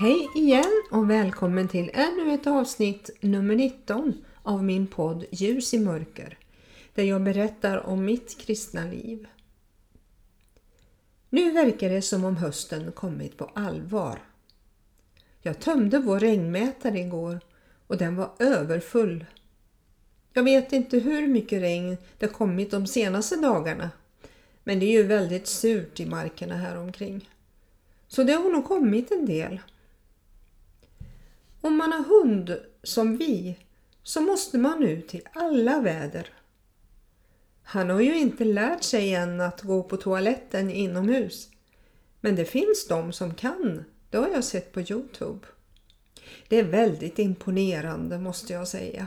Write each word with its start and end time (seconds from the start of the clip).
Hej 0.00 0.28
igen 0.34 0.82
och 0.90 1.10
välkommen 1.10 1.68
till 1.68 1.90
ännu 1.94 2.34
ett 2.34 2.46
avsnitt 2.46 3.10
nummer 3.20 3.54
19 3.56 4.24
av 4.42 4.64
min 4.64 4.86
podd 4.86 5.24
Ljus 5.30 5.74
i 5.74 5.78
mörker 5.78 6.38
där 6.94 7.02
jag 7.02 7.22
berättar 7.22 7.86
om 7.86 8.04
mitt 8.04 8.38
kristna 8.38 8.84
liv. 8.84 9.28
Nu 11.30 11.50
verkar 11.50 11.90
det 11.90 12.02
som 12.02 12.24
om 12.24 12.36
hösten 12.36 12.92
kommit 12.92 13.36
på 13.36 13.50
allvar. 13.54 14.22
Jag 15.42 15.60
tömde 15.60 15.98
vår 15.98 16.20
regnmätare 16.20 16.98
igår 16.98 17.40
och 17.86 17.96
den 17.96 18.16
var 18.16 18.30
överfull. 18.38 19.24
Jag 20.32 20.42
vet 20.42 20.72
inte 20.72 20.98
hur 20.98 21.26
mycket 21.26 21.62
regn 21.62 21.96
det 22.18 22.28
kommit 22.28 22.70
de 22.70 22.86
senaste 22.86 23.36
dagarna 23.36 23.90
men 24.64 24.78
det 24.78 24.86
är 24.86 24.92
ju 24.92 25.02
väldigt 25.02 25.46
surt 25.46 26.00
i 26.00 26.06
markerna 26.06 26.56
här 26.56 26.76
omkring. 26.76 27.28
Så 28.08 28.22
det 28.22 28.32
har 28.32 28.52
nog 28.52 28.64
kommit 28.64 29.10
en 29.10 29.26
del. 29.26 29.60
Om 31.60 31.76
man 31.76 31.92
har 31.92 32.04
hund 32.04 32.60
som 32.82 33.16
vi 33.16 33.58
så 34.02 34.20
måste 34.20 34.58
man 34.58 34.82
ut 34.82 35.14
i 35.14 35.22
alla 35.34 35.80
väder. 35.80 36.32
Han 37.62 37.90
har 37.90 38.00
ju 38.00 38.18
inte 38.18 38.44
lärt 38.44 38.82
sig 38.82 39.14
än 39.14 39.40
att 39.40 39.62
gå 39.62 39.82
på 39.82 39.96
toaletten 39.96 40.70
inomhus. 40.70 41.48
Men 42.20 42.36
det 42.36 42.44
finns 42.44 42.86
de 42.88 43.12
som 43.12 43.34
kan. 43.34 43.84
Det 44.10 44.16
har 44.16 44.28
jag 44.28 44.44
sett 44.44 44.72
på 44.72 44.80
Youtube. 44.80 45.46
Det 46.48 46.56
är 46.56 46.64
väldigt 46.64 47.18
imponerande 47.18 48.18
måste 48.18 48.52
jag 48.52 48.68
säga. 48.68 49.06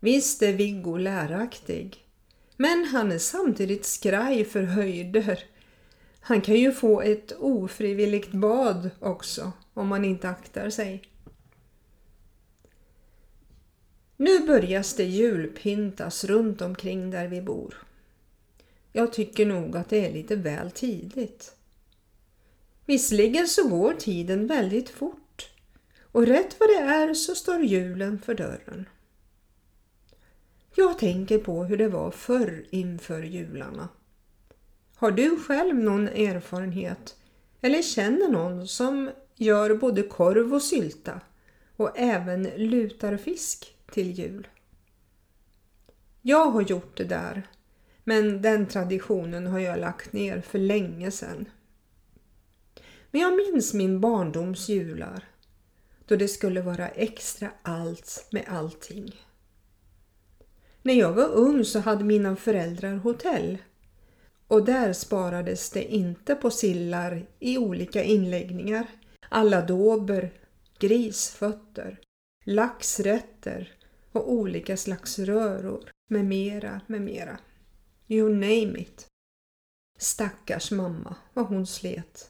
Visst 0.00 0.42
är 0.42 0.52
Viggo 0.52 0.96
läraktig. 0.96 2.04
Men 2.56 2.84
han 2.84 3.12
är 3.12 3.18
samtidigt 3.18 3.84
skraj 3.84 4.44
för 4.44 4.62
höjder. 4.62 5.44
Han 6.20 6.40
kan 6.40 6.54
ju 6.54 6.72
få 6.72 7.00
ett 7.00 7.32
ofrivilligt 7.38 8.32
bad 8.32 8.90
också 9.00 9.52
om 9.74 9.88
man 9.88 10.04
inte 10.04 10.28
aktar 10.28 10.70
sig. 10.70 11.09
Nu 14.20 14.46
börjas 14.46 14.94
det 14.94 15.04
julpyntas 15.04 16.24
runt 16.24 16.60
omkring 16.60 17.10
där 17.10 17.28
vi 17.28 17.42
bor. 17.42 17.86
Jag 18.92 19.12
tycker 19.12 19.46
nog 19.46 19.76
att 19.76 19.88
det 19.88 20.06
är 20.06 20.12
lite 20.12 20.36
väl 20.36 20.70
tidigt. 20.70 21.54
Visserligen 22.86 23.48
så 23.48 23.68
går 23.68 23.92
tiden 23.92 24.46
väldigt 24.46 24.90
fort 24.90 25.50
och 26.02 26.26
rätt 26.26 26.56
vad 26.60 26.68
det 26.68 26.78
är 26.78 27.14
så 27.14 27.34
står 27.34 27.60
julen 27.60 28.18
för 28.18 28.34
dörren. 28.34 28.88
Jag 30.74 30.98
tänker 30.98 31.38
på 31.38 31.64
hur 31.64 31.76
det 31.76 31.88
var 31.88 32.10
förr 32.10 32.66
inför 32.70 33.22
jularna. 33.22 33.88
Har 34.96 35.10
du 35.10 35.36
själv 35.36 35.74
någon 35.74 36.08
erfarenhet 36.08 37.16
eller 37.60 37.82
känner 37.82 38.28
någon 38.28 38.68
som 38.68 39.10
gör 39.36 39.74
både 39.74 40.02
korv 40.02 40.54
och 40.54 40.62
sylta 40.62 41.20
och 41.76 41.98
även 41.98 42.42
lutar 42.42 43.16
fisk 43.16 43.76
till 43.92 44.10
jul? 44.10 44.48
Jag 46.22 46.50
har 46.50 46.62
gjort 46.62 46.96
det 46.96 47.04
där 47.04 47.48
men 48.04 48.42
den 48.42 48.66
traditionen 48.66 49.46
har 49.46 49.58
jag 49.58 49.80
lagt 49.80 50.12
ner 50.12 50.40
för 50.40 50.58
länge 50.58 51.10
sedan. 51.10 51.48
Men 53.10 53.20
jag 53.20 53.36
minns 53.36 53.74
min 53.74 54.00
barndoms 54.00 54.68
jular 54.68 55.24
då 56.06 56.16
det 56.16 56.28
skulle 56.28 56.62
vara 56.62 56.88
extra 56.88 57.50
allt 57.62 58.28
med 58.32 58.44
allting. 58.48 59.14
När 60.82 60.94
jag 60.94 61.12
var 61.12 61.28
ung 61.28 61.64
så 61.64 61.78
hade 61.78 62.04
mina 62.04 62.36
föräldrar 62.36 62.96
hotell 62.96 63.58
och 64.46 64.64
där 64.64 64.92
sparades 64.92 65.70
det 65.70 65.94
inte 65.94 66.34
på 66.34 66.50
sillar 66.50 67.26
i 67.38 67.58
olika 67.58 68.02
inläggningar. 68.02 68.86
Alla 69.28 69.62
dober, 69.62 70.32
grisfötter, 70.78 72.00
laxrätter 72.44 73.79
och 74.12 74.32
olika 74.32 74.76
slags 74.76 75.18
röror 75.18 75.90
med 76.08 76.24
mera, 76.24 76.80
med 76.86 77.02
mera. 77.02 77.38
You 78.08 78.28
name 78.28 78.78
it. 78.78 79.06
Stackars 79.98 80.70
mamma, 80.70 81.16
vad 81.34 81.46
hon 81.46 81.66
slet. 81.66 82.28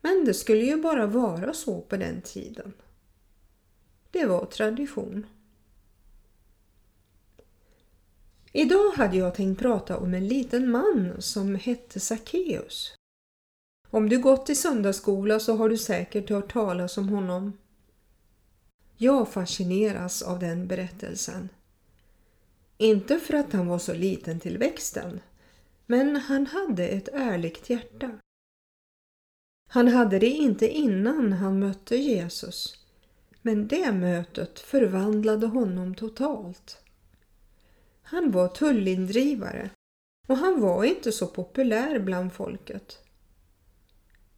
Men 0.00 0.24
det 0.24 0.34
skulle 0.34 0.64
ju 0.64 0.82
bara 0.82 1.06
vara 1.06 1.54
så 1.54 1.80
på 1.80 1.96
den 1.96 2.22
tiden. 2.22 2.72
Det 4.10 4.26
var 4.26 4.46
tradition. 4.46 5.26
Idag 8.52 8.90
hade 8.90 9.16
jag 9.16 9.34
tänkt 9.34 9.58
prata 9.58 9.98
om 9.98 10.14
en 10.14 10.28
liten 10.28 10.70
man 10.70 11.22
som 11.22 11.54
hette 11.54 12.00
Sackeus. 12.00 12.94
Om 13.90 14.08
du 14.08 14.18
gått 14.18 14.50
i 14.50 14.54
söndagsskola 14.54 15.40
så 15.40 15.56
har 15.56 15.68
du 15.68 15.76
säkert 15.76 16.30
hört 16.30 16.52
talas 16.52 16.98
om 16.98 17.08
honom. 17.08 17.52
Jag 19.02 19.28
fascineras 19.28 20.22
av 20.22 20.38
den 20.38 20.66
berättelsen. 20.66 21.48
Inte 22.78 23.18
för 23.18 23.34
att 23.34 23.52
han 23.52 23.66
var 23.66 23.78
så 23.78 23.94
liten 23.94 24.40
till 24.40 24.58
växten, 24.58 25.20
men 25.86 26.16
han 26.16 26.46
hade 26.46 26.88
ett 26.88 27.08
ärligt 27.08 27.70
hjärta. 27.70 28.18
Han 29.68 29.88
hade 29.88 30.18
det 30.18 30.28
inte 30.28 30.68
innan 30.68 31.32
han 31.32 31.58
mötte 31.58 31.96
Jesus, 31.96 32.86
men 33.42 33.68
det 33.68 33.92
mötet 33.92 34.60
förvandlade 34.60 35.46
honom 35.46 35.94
totalt. 35.94 36.78
Han 38.02 38.30
var 38.30 38.48
tullindrivare 38.48 39.70
och 40.28 40.36
han 40.36 40.60
var 40.60 40.84
inte 40.84 41.12
så 41.12 41.26
populär 41.26 41.98
bland 41.98 42.32
folket. 42.32 42.98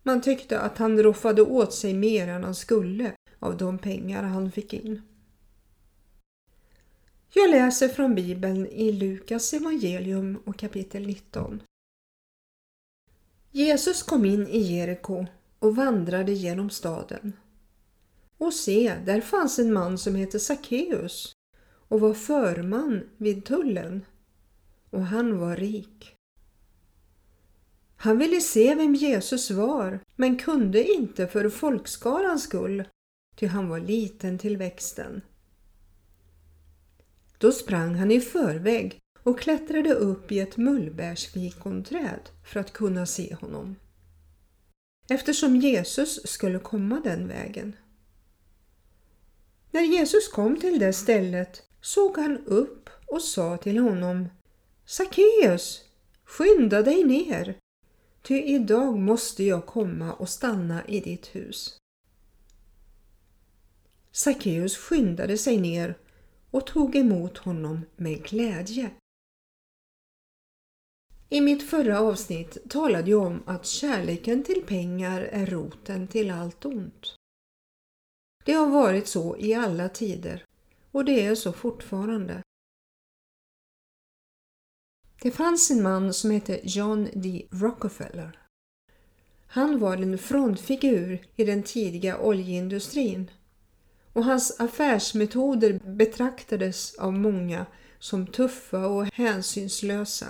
Man 0.03 0.21
tyckte 0.21 0.61
att 0.61 0.79
han 0.79 1.03
roffade 1.03 1.43
åt 1.43 1.75
sig 1.75 1.95
mer 1.95 2.29
än 2.29 2.45
han 2.45 2.55
skulle 2.55 3.13
av 3.43 3.57
de 3.57 3.79
pengar 3.79 4.23
han 4.23 4.53
fick 4.53 4.75
in. 4.75 5.03
Jag 7.35 7.51
läser 7.51 7.89
från 7.89 8.15
Bibeln 8.15 8.67
i 8.67 8.93
Lukas 8.93 9.53
evangelium 9.53 10.39
och 10.45 10.59
kapitel 10.59 11.07
19. 11.07 11.63
Jesus 13.51 14.03
kom 14.03 14.25
in 14.25 14.47
i 14.47 14.59
Jeriko 14.59 15.27
och 15.59 15.77
vandrade 15.77 16.33
genom 16.33 16.71
staden. 16.71 17.33
Och 18.39 18.55
se, 18.55 18.95
där 19.07 19.21
fanns 19.21 19.59
en 19.59 19.73
man 19.73 19.99
som 19.99 20.15
hette 20.15 20.41
Sackeus 20.41 21.33
och 21.89 22.01
var 22.01 22.15
förman 22.15 23.09
vid 23.17 23.45
tullen 23.45 24.05
och 24.91 25.03
han 25.07 25.39
var 25.39 25.57
rik. 25.57 26.15
Han 27.97 28.19
ville 28.19 28.41
se 28.41 28.75
vem 28.75 28.95
Jesus 28.95 29.51
var 29.51 30.01
men 30.17 30.39
kunde 30.39 30.85
inte 30.85 31.27
för 31.27 31.49
folkskarans 31.49 32.43
skull 32.43 32.85
ty 33.35 33.47
han 33.47 33.69
var 33.69 33.81
liten 33.81 34.39
till 34.39 34.57
växten. 34.57 35.21
Då 37.39 37.53
sprang 37.53 37.95
han 37.95 38.11
i 38.11 38.21
förväg 38.21 38.99
och 39.23 39.41
klättrade 39.41 39.95
upp 39.95 40.33
i 40.33 40.41
ett 40.41 40.57
mullbärsfikonträd 40.57 42.31
för 42.45 42.61
att 42.61 42.73
kunna 42.73 43.07
se 43.07 43.35
honom. 43.35 43.77
Eftersom 45.09 45.57
Jesus 45.57 46.27
skulle 46.27 46.59
komma 46.59 47.01
den 47.05 47.29
vägen. 47.29 47.77
När 49.71 49.83
Jesus 49.83 50.29
kom 50.29 50.61
till 50.61 50.79
det 50.79 50.93
stället 50.93 51.63
såg 51.81 52.17
han 52.17 52.39
upp 52.47 52.91
och 53.07 53.23
sa 53.23 53.57
till 53.57 53.79
honom 53.79 54.29
Sackeus, 54.87 55.81
skynda 56.25 56.83
dig 56.83 57.05
ner, 57.05 57.59
ty 58.23 58.43
idag 58.43 58.99
måste 58.99 59.45
jag 59.45 59.67
komma 59.67 60.13
och 60.13 60.29
stanna 60.29 60.87
i 60.87 61.01
ditt 61.01 61.27
hus. 61.27 61.82
Sackeus 64.13 64.77
skyndade 64.77 65.39
sig 65.39 65.61
ner 65.61 65.99
och 66.51 66.67
tog 66.67 66.97
emot 66.97 67.39
honom 67.39 67.87
med 67.97 68.25
glädje. 68.25 68.91
I 71.29 71.41
mitt 71.41 71.71
förra 71.71 72.01
avsnitt 72.01 72.71
talade 72.71 73.11
jag 73.11 73.23
om 73.27 73.43
att 73.47 73.67
kärleken 73.67 74.45
till 74.45 74.63
pengar 74.67 75.21
är 75.21 75.47
roten 75.47 76.09
till 76.09 76.31
allt 76.31 76.65
ont. 76.65 77.15
Det 78.45 78.53
har 78.53 78.71
varit 78.71 79.07
så 79.07 79.37
i 79.37 79.55
alla 79.55 79.89
tider 79.89 80.45
och 80.91 81.05
det 81.05 81.27
är 81.27 81.35
så 81.35 81.53
fortfarande. 81.53 82.43
Det 85.23 85.31
fanns 85.31 85.71
en 85.71 85.83
man 85.83 86.15
som 86.15 86.31
hette 86.31 86.61
John 86.65 87.09
D. 87.15 87.47
Rockefeller. 87.51 88.39
Han 89.47 89.79
var 89.79 89.97
en 89.97 90.19
frontfigur 90.19 91.27
i 91.37 91.45
den 91.45 91.63
tidiga 91.63 92.19
oljeindustrin 92.19 93.31
och 94.13 94.25
hans 94.25 94.61
affärsmetoder 94.61 95.81
betraktades 95.85 96.95
av 96.95 97.13
många 97.13 97.67
som 97.99 98.27
tuffa 98.27 98.87
och 98.87 99.07
hänsynslösa. 99.15 100.27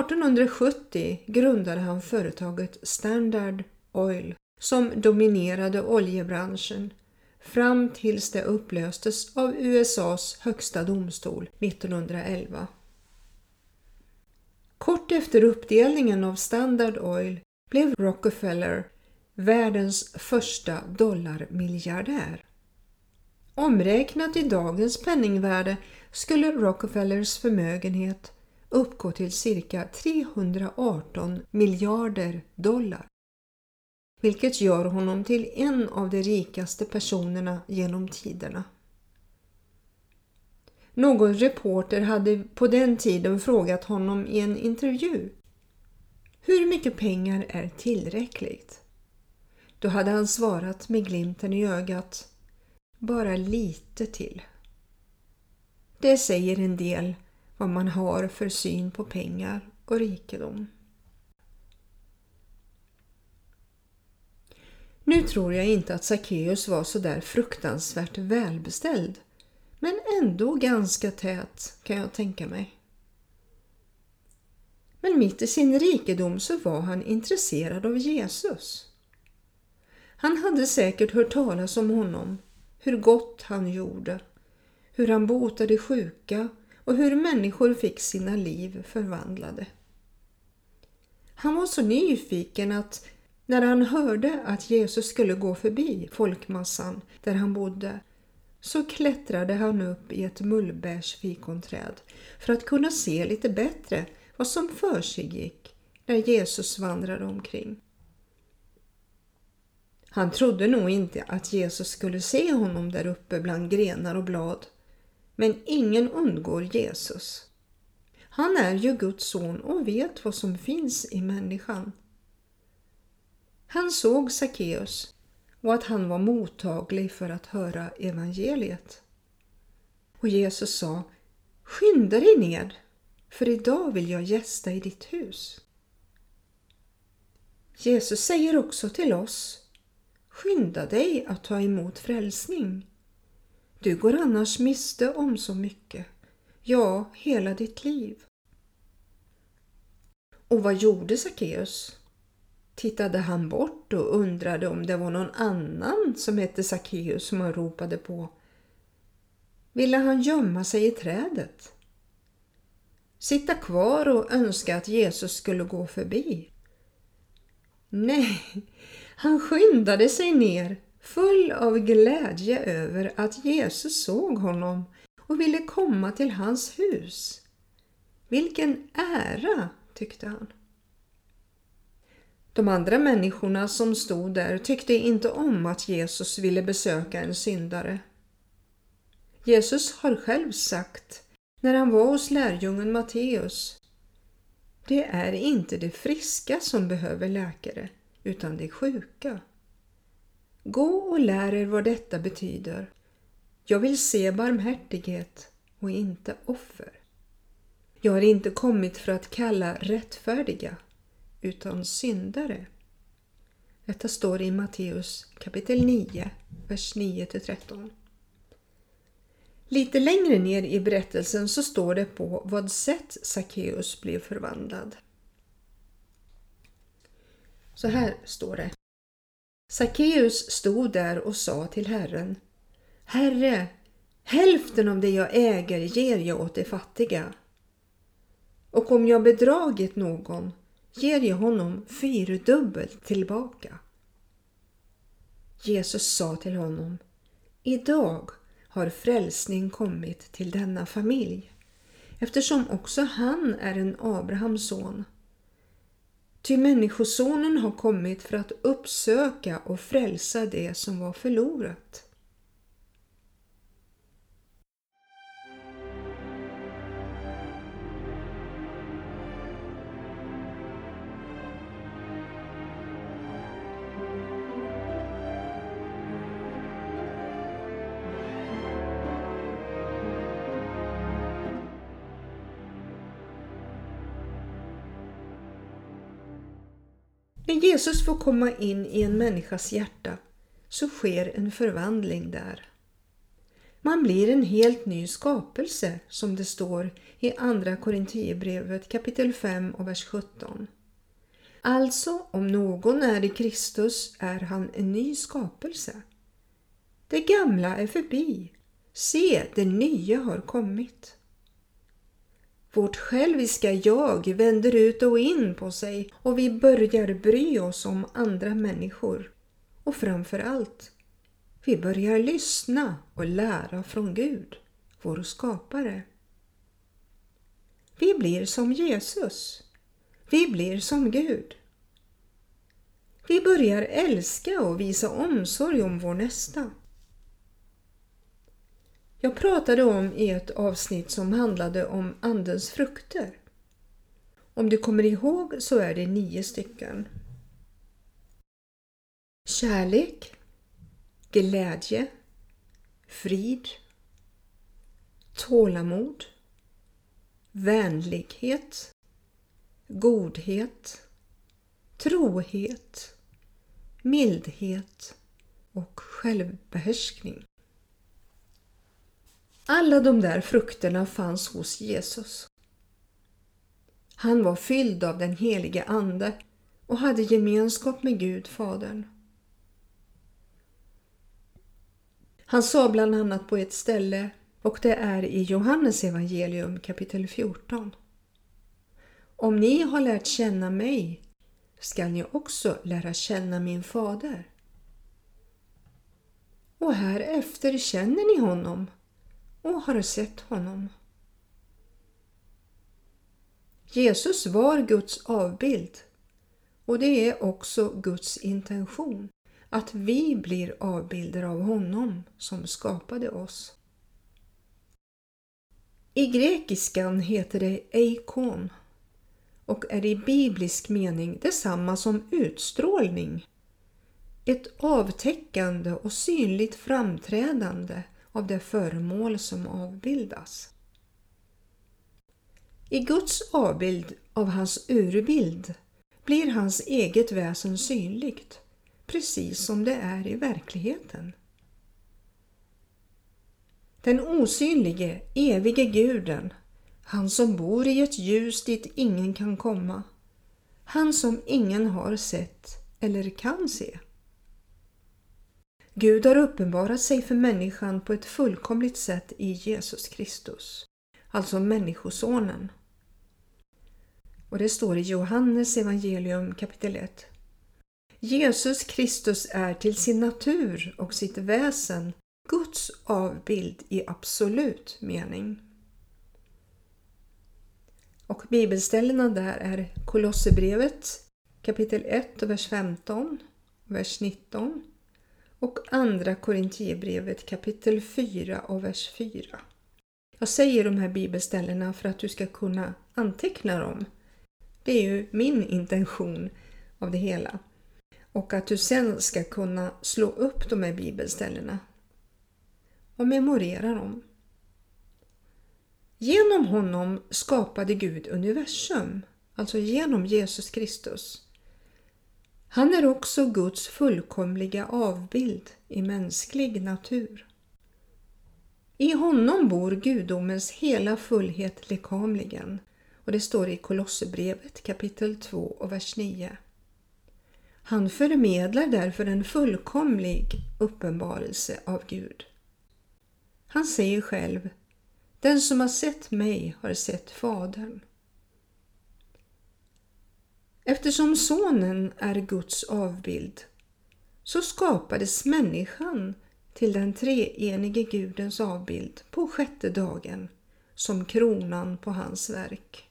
1870 0.00 1.20
grundade 1.26 1.80
han 1.80 2.02
företaget 2.02 2.78
Standard 2.82 3.64
Oil 3.92 4.34
som 4.60 4.90
dominerade 4.96 5.82
oljebranschen 5.82 6.92
fram 7.40 7.88
tills 7.88 8.30
det 8.30 8.42
upplöstes 8.42 9.36
av 9.36 9.54
USAs 9.58 10.38
högsta 10.40 10.84
domstol 10.84 11.48
1911. 11.58 12.66
Kort 14.78 15.12
efter 15.12 15.44
uppdelningen 15.44 16.24
av 16.24 16.34
Standard 16.34 16.98
Oil 16.98 17.40
blev 17.70 17.94
Rockefeller 17.98 18.88
världens 19.34 20.12
första 20.12 20.86
dollarmiljardär. 20.86 22.44
Omräknat 23.54 24.36
i 24.36 24.48
dagens 24.48 25.02
penningvärde 25.02 25.76
skulle 26.12 26.52
Rockefellers 26.52 27.38
förmögenhet 27.38 28.32
uppgå 28.68 29.12
till 29.12 29.32
cirka 29.32 29.84
318 29.84 31.40
miljarder 31.50 32.44
dollar. 32.54 33.06
Vilket 34.20 34.60
gör 34.60 34.84
honom 34.84 35.24
till 35.24 35.50
en 35.54 35.88
av 35.88 36.10
de 36.10 36.22
rikaste 36.22 36.84
personerna 36.84 37.60
genom 37.66 38.08
tiderna. 38.08 38.64
Någon 40.94 41.34
reporter 41.34 42.00
hade 42.00 42.38
på 42.54 42.66
den 42.66 42.96
tiden 42.96 43.40
frågat 43.40 43.84
honom 43.84 44.26
i 44.26 44.40
en 44.40 44.56
intervju 44.56 45.30
Hur 46.40 46.66
mycket 46.66 46.96
pengar 46.96 47.46
är 47.48 47.70
tillräckligt? 47.76 48.83
Då 49.84 49.90
hade 49.90 50.10
han 50.10 50.26
svarat 50.26 50.88
med 50.88 51.06
glimten 51.06 51.52
i 51.52 51.66
ögat 51.66 52.28
Bara 52.98 53.36
lite 53.36 54.06
till. 54.06 54.42
Det 55.98 56.18
säger 56.18 56.58
en 56.58 56.76
del 56.76 57.14
vad 57.56 57.68
man 57.68 57.88
har 57.88 58.28
för 58.28 58.48
syn 58.48 58.90
på 58.90 59.04
pengar 59.04 59.60
och 59.84 59.98
rikedom. 59.98 60.66
Nu 65.04 65.22
tror 65.22 65.54
jag 65.54 65.66
inte 65.66 65.94
att 65.94 66.04
Sackeus 66.04 66.68
var 66.68 66.84
så 66.84 66.98
där 66.98 67.20
fruktansvärt 67.20 68.18
välbeställd, 68.18 69.18
men 69.78 70.00
ändå 70.22 70.54
ganska 70.54 71.10
tät 71.10 71.78
kan 71.82 71.96
jag 71.96 72.12
tänka 72.12 72.46
mig. 72.46 72.78
Men 75.00 75.18
mitt 75.18 75.42
i 75.42 75.46
sin 75.46 75.78
rikedom 75.78 76.40
så 76.40 76.58
var 76.58 76.80
han 76.80 77.02
intresserad 77.02 77.86
av 77.86 77.98
Jesus. 77.98 78.93
Han 80.24 80.36
hade 80.36 80.66
säkert 80.66 81.10
hört 81.12 81.32
talas 81.32 81.76
om 81.76 81.90
honom, 81.90 82.38
hur 82.78 82.96
gott 82.96 83.42
han 83.42 83.72
gjorde, 83.72 84.20
hur 84.92 85.08
han 85.08 85.26
botade 85.26 85.78
sjuka 85.78 86.48
och 86.84 86.96
hur 86.96 87.16
människor 87.16 87.74
fick 87.74 88.00
sina 88.00 88.36
liv 88.36 88.84
förvandlade. 88.88 89.66
Han 91.34 91.54
var 91.54 91.66
så 91.66 91.82
nyfiken 91.82 92.72
att 92.72 93.06
när 93.46 93.62
han 93.62 93.82
hörde 93.82 94.40
att 94.44 94.70
Jesus 94.70 95.08
skulle 95.08 95.34
gå 95.34 95.54
förbi 95.54 96.08
folkmassan 96.12 97.00
där 97.22 97.34
han 97.34 97.52
bodde 97.52 98.00
så 98.60 98.84
klättrade 98.84 99.54
han 99.54 99.82
upp 99.82 100.12
i 100.12 100.24
ett 100.24 100.40
mullbärsfikonträd 100.40 102.00
för 102.40 102.52
att 102.52 102.64
kunna 102.64 102.90
se 102.90 103.26
lite 103.26 103.48
bättre 103.48 104.06
vad 104.36 104.46
som 104.46 104.68
försiggick 104.68 105.74
när 106.06 106.16
Jesus 106.16 106.78
vandrade 106.78 107.24
omkring. 107.24 107.80
Han 110.14 110.30
trodde 110.30 110.66
nog 110.66 110.90
inte 110.90 111.24
att 111.28 111.52
Jesus 111.52 111.88
skulle 111.88 112.20
se 112.20 112.52
honom 112.52 112.92
där 112.92 113.06
uppe 113.06 113.40
bland 113.40 113.70
grenar 113.70 114.14
och 114.14 114.24
blad. 114.24 114.66
Men 115.36 115.62
ingen 115.66 116.10
undgår 116.10 116.76
Jesus. 116.76 117.46
Han 118.20 118.56
är 118.56 118.74
ju 118.74 118.96
Guds 118.96 119.26
son 119.26 119.60
och 119.60 119.88
vet 119.88 120.24
vad 120.24 120.34
som 120.34 120.58
finns 120.58 121.12
i 121.12 121.20
människan. 121.20 121.92
Han 123.66 123.90
såg 123.90 124.32
Sackeus 124.32 125.14
och 125.60 125.74
att 125.74 125.84
han 125.84 126.08
var 126.08 126.18
mottaglig 126.18 127.12
för 127.12 127.30
att 127.30 127.46
höra 127.46 127.88
evangeliet. 127.88 129.02
Och 130.18 130.28
Jesus 130.28 130.74
sa 130.74 131.02
Skynda 131.62 132.20
dig 132.20 132.36
ned, 132.38 132.74
för 133.30 133.48
idag 133.48 133.92
vill 133.92 134.10
jag 134.10 134.22
gästa 134.22 134.72
i 134.72 134.80
ditt 134.80 135.04
hus. 135.04 135.60
Jesus 137.76 138.20
säger 138.20 138.56
också 138.56 138.88
till 138.88 139.12
oss 139.12 139.63
Skynda 140.34 140.86
dig 140.86 141.24
att 141.28 141.44
ta 141.44 141.60
emot 141.60 141.98
frälsning. 141.98 142.86
Du 143.78 143.96
går 143.96 144.14
annars 144.14 144.58
miste 144.58 145.14
om 145.14 145.38
så 145.38 145.54
mycket, 145.54 146.06
ja, 146.62 147.10
hela 147.14 147.54
ditt 147.54 147.84
liv. 147.84 148.24
Och 150.48 150.62
vad 150.62 150.74
gjorde 150.74 151.16
Sackeus? 151.16 151.98
Tittade 152.74 153.18
han 153.18 153.48
bort 153.48 153.92
och 153.92 154.16
undrade 154.16 154.68
om 154.68 154.86
det 154.86 154.96
var 154.96 155.10
någon 155.10 155.30
annan 155.30 156.14
som 156.16 156.38
hette 156.38 156.62
Sackeus 156.62 157.26
som 157.26 157.40
han 157.40 157.52
ropade 157.52 157.96
på? 157.96 158.28
Ville 159.72 159.96
han 159.96 160.22
gömma 160.22 160.64
sig 160.64 160.86
i 160.86 160.90
trädet? 160.90 161.72
Sitta 163.18 163.54
kvar 163.54 164.08
och 164.08 164.32
önska 164.32 164.76
att 164.76 164.88
Jesus 164.88 165.36
skulle 165.36 165.64
gå 165.64 165.86
förbi? 165.86 166.50
Nej, 167.88 168.42
han 169.16 169.40
skyndade 169.40 170.08
sig 170.08 170.32
ner 170.32 170.76
full 171.00 171.52
av 171.52 171.78
glädje 171.78 172.58
över 172.64 173.12
att 173.16 173.44
Jesus 173.44 174.04
såg 174.04 174.38
honom 174.38 174.84
och 175.20 175.40
ville 175.40 175.58
komma 175.58 176.12
till 176.12 176.30
hans 176.30 176.78
hus. 176.78 177.40
Vilken 178.28 178.88
ära, 178.94 179.68
tyckte 179.94 180.26
han. 180.26 180.46
De 182.52 182.68
andra 182.68 182.98
människorna 182.98 183.68
som 183.68 183.94
stod 183.94 184.34
där 184.34 184.58
tyckte 184.58 184.94
inte 184.94 185.30
om 185.30 185.66
att 185.66 185.88
Jesus 185.88 186.38
ville 186.38 186.62
besöka 186.62 187.20
en 187.20 187.34
syndare. 187.34 187.98
Jesus 189.44 189.92
har 189.92 190.16
själv 190.16 190.52
sagt 190.52 191.22
när 191.60 191.74
han 191.74 191.90
var 191.90 192.06
hos 192.06 192.30
lärjungen 192.30 192.92
Matteus 192.92 193.80
Det 194.88 195.04
är 195.04 195.32
inte 195.32 195.76
de 195.76 195.90
friska 195.90 196.60
som 196.60 196.88
behöver 196.88 197.28
läkare 197.28 197.88
utan 198.24 198.56
de 198.56 198.68
sjuka. 198.68 199.40
Gå 200.64 200.86
och 200.86 201.20
lär 201.20 201.54
er 201.54 201.66
vad 201.66 201.84
detta 201.84 202.18
betyder. 202.18 202.90
Jag 203.64 203.78
vill 203.78 203.98
se 203.98 204.32
barmhärtighet 204.32 205.52
och 205.78 205.90
inte 205.90 206.36
offer. 206.44 206.92
Jag 208.00 208.12
har 208.12 208.20
inte 208.20 208.50
kommit 208.50 208.98
för 208.98 209.12
att 209.12 209.30
kalla 209.30 209.74
rättfärdiga 209.74 210.76
utan 211.40 211.84
syndare. 211.84 212.66
Detta 213.84 214.08
står 214.08 214.42
i 214.42 214.50
Matteus 214.50 215.24
kapitel 215.38 215.86
9, 215.86 216.30
vers 216.68 216.96
9-13. 216.96 217.90
Lite 219.68 220.00
längre 220.00 220.38
ner 220.38 220.62
i 220.62 220.80
berättelsen 220.80 221.48
så 221.48 221.62
står 221.62 221.94
det 221.94 222.04
på 222.04 222.42
vad 222.44 222.70
sätt 222.70 223.16
Sackeus 223.22 224.00
blev 224.00 224.20
förvandlad. 224.20 224.96
Så 227.74 227.88
här 227.88 228.16
står 228.24 228.56
det. 228.56 228.70
Sackeus 229.72 230.50
stod 230.50 230.92
där 230.92 231.18
och 231.18 231.36
sa 231.36 231.66
till 231.66 231.86
Herren 231.86 232.36
Herre, 233.04 233.66
hälften 234.24 234.88
av 234.88 235.00
det 235.00 235.10
jag 235.10 235.28
äger 235.32 235.78
ger 235.78 236.18
jag 236.18 236.40
åt 236.40 236.54
de 236.54 236.64
fattiga. 236.64 237.34
Och 238.70 238.92
om 238.92 239.06
jag 239.06 239.22
bedragit 239.22 239.96
någon 239.96 240.52
ger 240.94 241.20
jag 241.20 241.36
honom 241.36 241.86
fyrdubbelt 241.86 243.04
tillbaka. 243.04 243.78
Jesus 245.62 246.06
sa 246.06 246.36
till 246.36 246.56
honom 246.56 246.98
Idag 247.62 248.30
har 248.68 248.88
frälsning 248.88 249.70
kommit 249.70 250.32
till 250.32 250.50
denna 250.50 250.86
familj 250.86 251.52
eftersom 252.18 252.70
också 252.70 253.02
han 253.02 253.54
är 253.60 253.78
en 253.78 253.96
Abrahams 254.00 254.68
son. 254.68 255.04
Ty 256.46 256.56
Människosonen 256.56 257.58
har 257.58 257.70
kommit 257.70 258.22
för 258.22 258.36
att 258.36 258.52
uppsöka 258.62 259.58
och 259.64 259.80
frälsa 259.80 260.46
det 260.46 260.76
som 260.76 261.00
var 261.00 261.12
förlorat. 261.12 262.03
När 287.54 287.60
Jesus 287.60 288.04
får 288.04 288.18
komma 288.18 288.52
in 288.56 288.86
i 288.86 289.02
en 289.02 289.18
människas 289.18 289.72
hjärta 289.72 290.18
så 290.68 290.88
sker 290.88 291.32
en 291.34 291.50
förvandling 291.50 292.30
där. 292.30 292.68
Man 293.80 294.02
blir 294.02 294.30
en 294.30 294.42
helt 294.42 294.86
ny 294.86 295.06
skapelse 295.06 296.00
som 296.08 296.36
det 296.36 296.44
står 296.44 296.94
i 297.20 297.36
Andra 297.36 297.76
Korinthierbrevet 297.76 298.88
kapitel 298.88 299.32
5 299.32 299.74
och 299.74 299.88
vers 299.88 300.04
17. 300.04 300.66
Alltså, 301.60 302.26
om 302.30 302.46
någon 302.46 303.02
är 303.02 303.24
i 303.24 303.28
Kristus 303.28 304.16
är 304.18 304.40
han 304.40 304.70
en 304.74 304.92
ny 304.92 305.14
skapelse. 305.14 306.02
Det 307.08 307.20
gamla 307.20 307.76
är 307.76 307.86
förbi. 307.86 308.52
Se, 308.92 309.46
det 309.54 309.64
nya 309.64 310.18
har 310.18 310.40
kommit. 310.40 311.16
Vårt 312.74 312.96
själviska 312.96 313.72
jag 313.72 314.34
vänder 314.34 314.74
ut 314.74 315.02
och 315.02 315.18
in 315.18 315.54
på 315.54 315.70
sig 315.70 316.10
och 316.22 316.38
vi 316.38 316.50
börjar 316.50 317.14
bry 317.14 317.58
oss 317.58 317.86
om 317.86 318.06
andra 318.14 318.54
människor. 318.54 319.32
Och 319.84 319.96
framför 319.96 320.38
allt, 320.38 320.92
vi 321.64 321.76
börjar 321.76 322.18
lyssna 322.18 322.96
och 323.14 323.26
lära 323.26 323.82
från 323.82 324.14
Gud, 324.14 324.56
vår 325.02 325.22
skapare. 325.22 326.02
Vi 327.98 328.14
blir 328.14 328.44
som 328.44 328.72
Jesus. 328.72 329.62
Vi 330.30 330.46
blir 330.46 330.80
som 330.80 331.10
Gud. 331.10 331.54
Vi 333.28 333.40
börjar 333.40 333.82
älska 333.82 334.60
och 334.60 334.80
visa 334.80 335.10
omsorg 335.10 335.82
om 335.82 335.98
vår 335.98 336.14
nästa. 336.14 336.70
Jag 339.24 339.36
pratade 339.36 339.82
om 339.82 340.12
i 340.16 340.30
ett 340.30 340.50
avsnitt 340.50 341.10
som 341.10 341.32
handlade 341.32 341.86
om 341.86 342.14
Andens 342.20 342.70
frukter. 342.70 343.38
Om 344.54 344.68
du 344.68 344.78
kommer 344.78 345.04
ihåg 345.04 345.56
så 345.58 345.78
är 345.78 345.94
det 345.94 346.06
nio 346.06 346.42
stycken. 346.42 347.08
Kärlek, 349.48 350.34
glädje, 351.30 352.06
frid, 353.08 353.68
tålamod, 355.34 356.24
vänlighet, 357.52 358.92
godhet, 359.88 361.02
trohet, 361.96 363.16
mildhet 364.02 365.14
och 365.72 366.00
självbehärskning. 366.00 367.44
Alla 369.66 370.00
de 370.00 370.20
där 370.20 370.40
frukterna 370.40 371.06
fanns 371.06 371.48
hos 371.48 371.80
Jesus. 371.80 372.48
Han 374.14 374.42
var 374.42 374.56
fylld 374.56 375.04
av 375.04 375.18
den 375.18 375.36
helige 375.36 375.84
Ande 375.84 376.32
och 376.86 376.98
hade 376.98 377.22
gemenskap 377.22 378.02
med 378.02 378.18
Gud 378.18 378.46
Fadern. 378.46 379.06
Han 382.46 382.62
sa 382.62 382.88
bland 382.88 383.14
annat 383.14 383.48
på 383.48 383.56
ett 383.56 383.72
ställe, 383.72 384.30
och 384.62 384.78
det 384.82 384.94
är 384.94 385.22
i 385.22 385.42
Johannes 385.42 386.04
evangelium 386.04 386.80
kapitel 386.80 387.28
14. 387.28 387.94
Om 389.36 389.56
ni 389.56 389.82
har 389.82 390.00
lärt 390.00 390.26
känna 390.26 390.70
mig 390.70 391.22
skall 391.80 392.10
ni 392.10 392.24
också 392.32 392.78
lära 392.82 393.14
känna 393.14 393.60
min 393.60 393.82
fader. 393.82 394.48
Och 396.78 396.94
härefter 396.94 397.78
känner 397.78 398.36
ni 398.36 398.46
honom 398.46 398.86
och 399.64 399.82
har 399.82 400.02
sett 400.02 400.40
honom. 400.40 400.88
Jesus 403.92 404.46
var 404.46 404.82
Guds 404.82 405.24
avbild 405.24 405.98
och 406.84 406.98
det 406.98 407.28
är 407.28 407.42
också 407.42 407.88
Guds 407.88 408.36
intention 408.36 409.28
att 409.70 409.94
vi 409.94 410.36
blir 410.36 410.74
avbilder 410.80 411.42
av 411.42 411.60
honom 411.60 412.22
som 412.38 412.66
skapade 412.66 413.30
oss. 413.30 413.76
I 416.14 416.26
grekiskan 416.26 417.20
heter 417.20 417.60
det 417.60 417.80
eikon 417.90 418.72
och 419.66 419.84
är 419.90 420.04
i 420.04 420.16
biblisk 420.16 420.88
mening 420.88 421.38
detsamma 421.42 421.96
som 421.96 422.28
utstrålning. 422.30 423.46
Ett 424.44 424.66
avtäckande 424.82 425.92
och 425.92 426.12
synligt 426.12 426.74
framträdande 426.74 428.02
av 428.34 428.46
det 428.46 428.60
föremål 428.60 429.38
som 429.38 429.66
avbildas. 429.66 430.70
I 432.90 433.00
Guds 433.00 433.42
avbild 433.52 434.12
av 434.32 434.46
hans 434.46 434.90
urbild 434.90 435.74
blir 436.24 436.50
hans 436.50 436.80
eget 436.80 437.32
väsen 437.32 437.78
synligt, 437.78 438.60
precis 439.06 439.64
som 439.64 439.84
det 439.84 439.94
är 439.94 440.26
i 440.26 440.34
verkligheten. 440.34 441.32
Den 444.00 444.20
osynlige, 444.20 445.20
evige 445.34 445.84
guden, 445.84 446.52
han 447.04 447.30
som 447.30 447.56
bor 447.56 447.86
i 447.86 448.00
ett 448.00 448.18
ljus 448.18 448.64
dit 448.64 448.92
ingen 448.94 449.34
kan 449.34 449.56
komma, 449.56 450.02
han 450.84 451.12
som 451.12 451.42
ingen 451.46 451.86
har 451.86 452.16
sett 452.16 452.68
eller 453.00 453.30
kan 453.30 453.68
se. 453.68 453.98
Gud 455.96 456.26
har 456.26 456.36
uppenbarat 456.36 457.00
sig 457.00 457.22
för 457.22 457.34
människan 457.34 458.00
på 458.00 458.12
ett 458.12 458.24
fullkomligt 458.24 458.96
sätt 458.96 459.32
i 459.38 459.52
Jesus 459.52 460.08
Kristus, 460.08 460.86
alltså 461.28 461.60
Människosonen. 461.60 462.72
Och 464.50 464.58
det 464.58 464.68
står 464.68 464.98
i 464.98 465.00
Johannes 465.00 465.76
evangelium 465.76 466.54
kapitel 466.54 466.96
1. 466.96 467.26
Jesus 468.20 468.84
Kristus 468.84 469.46
är 469.50 469.74
till 469.74 469.96
sin 469.96 470.20
natur 470.20 470.94
och 470.98 471.14
sitt 471.14 471.38
väsen 471.38 472.12
Guds 472.48 472.90
avbild 473.04 473.82
i 473.88 474.04
absolut 474.06 474.98
mening. 475.00 475.62
Och 478.26 478.42
bibelställena 478.48 479.28
där 479.28 479.56
är 479.56 479.94
Kolosserbrevet 480.04 481.06
kapitel 481.62 482.04
1 482.06 482.42
och 482.42 482.50
vers 482.50 482.68
15 482.68 483.38
vers 483.84 484.20
19 484.20 484.93
och 485.64 485.78
Andra 485.90 486.34
Korintierbrevet 486.34 487.46
kapitel 487.46 488.00
4 488.00 488.60
och 488.60 488.84
vers 488.84 489.10
4. 489.10 489.60
Jag 490.38 490.48
säger 490.48 490.84
de 490.84 490.98
här 490.98 491.08
bibelställena 491.08 491.92
för 491.92 492.08
att 492.08 492.18
du 492.18 492.28
ska 492.28 492.46
kunna 492.46 492.94
anteckna 493.14 493.78
dem. 493.78 494.04
Det 494.82 494.92
är 494.92 495.02
ju 495.02 495.28
min 495.30 495.62
intention 495.62 496.50
av 496.98 497.10
det 497.10 497.18
hela. 497.18 497.58
Och 498.32 498.52
att 498.52 498.66
du 498.66 498.76
sen 498.76 499.20
ska 499.20 499.44
kunna 499.44 499.90
slå 500.02 500.26
upp 500.26 500.70
de 500.70 500.82
här 500.82 500.92
bibelställena 500.92 501.78
och 503.16 503.28
memorera 503.28 503.94
dem. 503.94 504.22
Genom 506.18 506.66
honom 506.66 507.22
skapade 507.30 507.94
Gud 507.94 508.28
universum, 508.28 509.22
alltså 509.54 509.78
genom 509.78 510.26
Jesus 510.26 510.70
Kristus. 510.70 511.43
Han 512.74 512.94
är 512.94 513.06
också 513.06 513.46
Guds 513.46 513.88
fullkomliga 513.88 514.86
avbild 514.86 515.70
i 515.88 516.02
mänsklig 516.02 516.82
natur. 516.82 517.46
I 518.98 519.12
honom 519.12 519.68
bor 519.68 519.90
gudomens 519.90 520.70
hela 520.70 521.16
fullhet 521.16 521.90
lekamligen 521.90 522.78
och 523.24 523.32
det 523.32 523.40
står 523.40 523.68
i 523.68 523.76
Kolosserbrevet 523.76 524.82
kapitel 524.82 525.36
2 525.36 525.76
och 525.78 525.92
vers 525.92 526.16
9. 526.16 526.56
Han 527.82 528.10
förmedlar 528.10 528.86
därför 528.86 529.26
en 529.26 529.44
fullkomlig 529.44 530.46
uppenbarelse 530.78 531.80
av 531.84 532.02
Gud. 532.06 532.44
Han 533.66 533.84
säger 533.84 534.20
själv 534.20 534.68
Den 535.40 535.60
som 535.60 535.80
har 535.80 535.88
sett 535.88 536.30
mig 536.30 536.76
har 536.80 536.94
sett 536.94 537.30
Fadern. 537.30 538.00
Eftersom 540.86 541.36
Sonen 541.36 542.12
är 542.18 542.34
Guds 542.34 542.84
avbild 542.84 543.60
så 544.42 544.62
skapades 544.62 545.44
människan 545.44 546.34
till 546.74 546.92
den 546.92 547.12
treenige 547.12 548.02
Gudens 548.02 548.60
avbild 548.60 549.20
på 549.30 549.48
sjätte 549.48 549.90
dagen 549.90 550.48
som 550.94 551.24
kronan 551.24 551.98
på 551.98 552.10
hans 552.10 552.50
verk. 552.50 553.08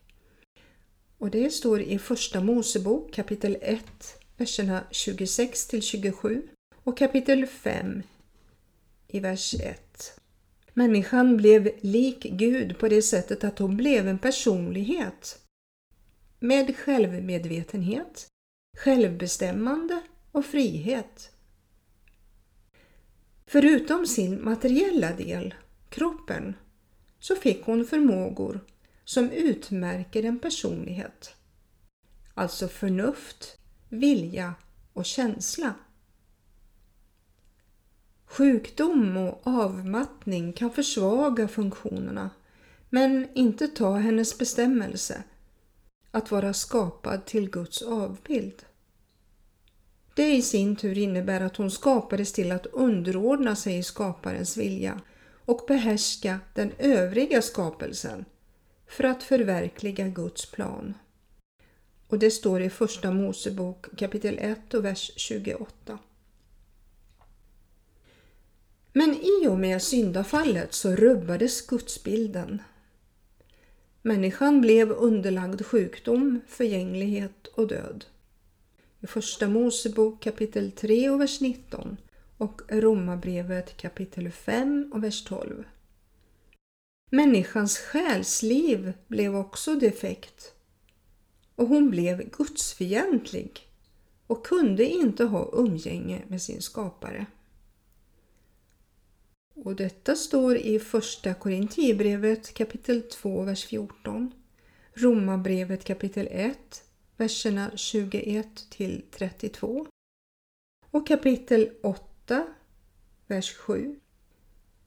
Och 1.18 1.30
det 1.30 1.50
står 1.50 1.82
i 1.82 2.00
Första 2.00 2.42
Mosebok 2.42 3.14
kapitel 3.14 3.58
1, 3.62 3.86
verserna 4.38 4.84
26 4.92 5.68
till 5.68 5.82
27 5.82 6.48
och 6.84 6.98
kapitel 6.98 7.46
5 7.46 8.04
i 9.08 9.20
vers 9.20 9.54
1. 9.54 10.20
Människan 10.74 11.38
blev 11.38 11.70
lik 11.82 12.24
Gud 12.24 12.80
på 12.80 12.88
det 12.88 13.02
sättet 13.02 13.44
att 13.44 13.60
hon 13.60 13.78
blev 13.78 14.08
en 14.08 14.20
personlighet 14.20 15.43
med 16.44 16.78
självmedvetenhet, 16.78 18.28
självbestämmande 18.78 20.02
och 20.32 20.46
frihet. 20.46 21.32
Förutom 23.46 24.08
sin 24.08 24.44
materiella 24.44 25.12
del, 25.12 25.54
kroppen, 25.90 26.56
så 27.20 27.36
fick 27.36 27.66
hon 27.66 27.86
förmågor 27.86 28.60
som 29.04 29.30
utmärker 29.30 30.24
en 30.24 30.40
personlighet. 30.40 31.36
Alltså 32.34 32.68
förnuft, 32.68 33.58
vilja 33.90 34.54
och 34.94 35.06
känsla. 35.06 35.74
Sjukdom 38.26 39.18
och 39.18 39.48
avmattning 39.48 40.54
kan 40.54 40.72
försvaga 40.72 41.48
funktionerna 41.48 42.30
men 42.90 43.28
inte 43.34 43.68
ta 43.68 43.96
hennes 43.96 44.38
bestämmelse 44.38 45.24
att 46.14 46.32
vara 46.32 46.54
skapad 46.54 47.26
till 47.26 47.50
Guds 47.50 47.82
avbild. 47.82 48.66
Det 50.16 50.36
i 50.36 50.42
sin 50.42 50.76
tur 50.76 50.98
innebär 50.98 51.42
att 51.42 51.58
hon 51.58 51.72
skapades 51.72 52.34
till 52.34 52.52
att 52.52 52.66
underordna 52.66 53.56
sig 53.56 53.84
skaparens 53.84 54.58
vilja 54.58 55.02
och 55.46 55.66
behärska 55.68 56.40
den 56.54 56.72
övriga 56.78 57.42
skapelsen 57.42 58.26
för 58.88 59.04
att 59.04 59.24
förverkliga 59.24 60.08
Guds 60.08 60.52
plan. 60.52 60.94
Och 62.08 62.20
det 62.20 62.32
står 62.32 62.62
i 62.62 62.70
Första 62.70 63.12
Mosebok 63.12 63.96
kapitel 63.98 64.40
1 64.40 64.74
och 64.74 64.86
vers 64.86 65.12
28. 65.16 66.00
Men 68.94 69.14
i 69.14 69.48
och 69.48 69.60
med 69.60 69.82
syndafallet 69.82 70.74
så 70.74 70.96
rubbades 70.96 71.68
gudsbilden. 71.68 72.62
Människan 74.06 74.62
blev 74.62 74.92
underlagd 74.92 75.66
sjukdom, 75.66 76.42
förgänglighet 76.48 77.48
och 77.48 77.68
död. 77.68 78.06
I 79.00 79.08
Första 79.08 79.48
Mosebok 79.48 80.24
kapitel 80.24 80.72
3 80.72 81.10
och 81.10 81.22
vers 81.22 81.42
19 81.42 81.98
och 82.38 82.62
Romarbrevet 82.70 83.78
kapitel 83.78 84.32
5 84.32 84.92
och 84.94 85.04
vers 85.04 85.24
12. 85.24 85.64
Människans 87.12 87.78
själsliv 87.78 88.94
blev 89.08 89.36
också 89.36 89.76
defekt 89.76 90.54
och 91.56 91.68
hon 91.68 91.90
blev 91.90 92.30
gudsfientlig 92.30 93.68
och 94.28 94.46
kunde 94.46 94.86
inte 94.86 95.24
ha 95.24 95.50
umgänge 95.54 96.22
med 96.28 96.42
sin 96.42 96.62
skapare. 96.62 97.26
Och 99.54 99.76
detta 99.76 100.16
står 100.16 100.58
i 100.58 100.80
Första 100.80 101.34
Korintierbrevet 101.34 102.54
kapitel 102.54 103.02
2, 103.02 103.42
vers 103.42 103.66
14, 103.66 104.32
Romarbrevet 104.94 105.84
kapitel 105.84 106.28
1, 106.32 106.84
verserna 107.18 107.72
21 107.76 108.70
till 108.70 109.04
32 109.12 109.88
och 110.92 111.08
kapitel 111.08 111.70
8, 111.84 112.48
vers 113.28 113.54
7. 113.56 114.00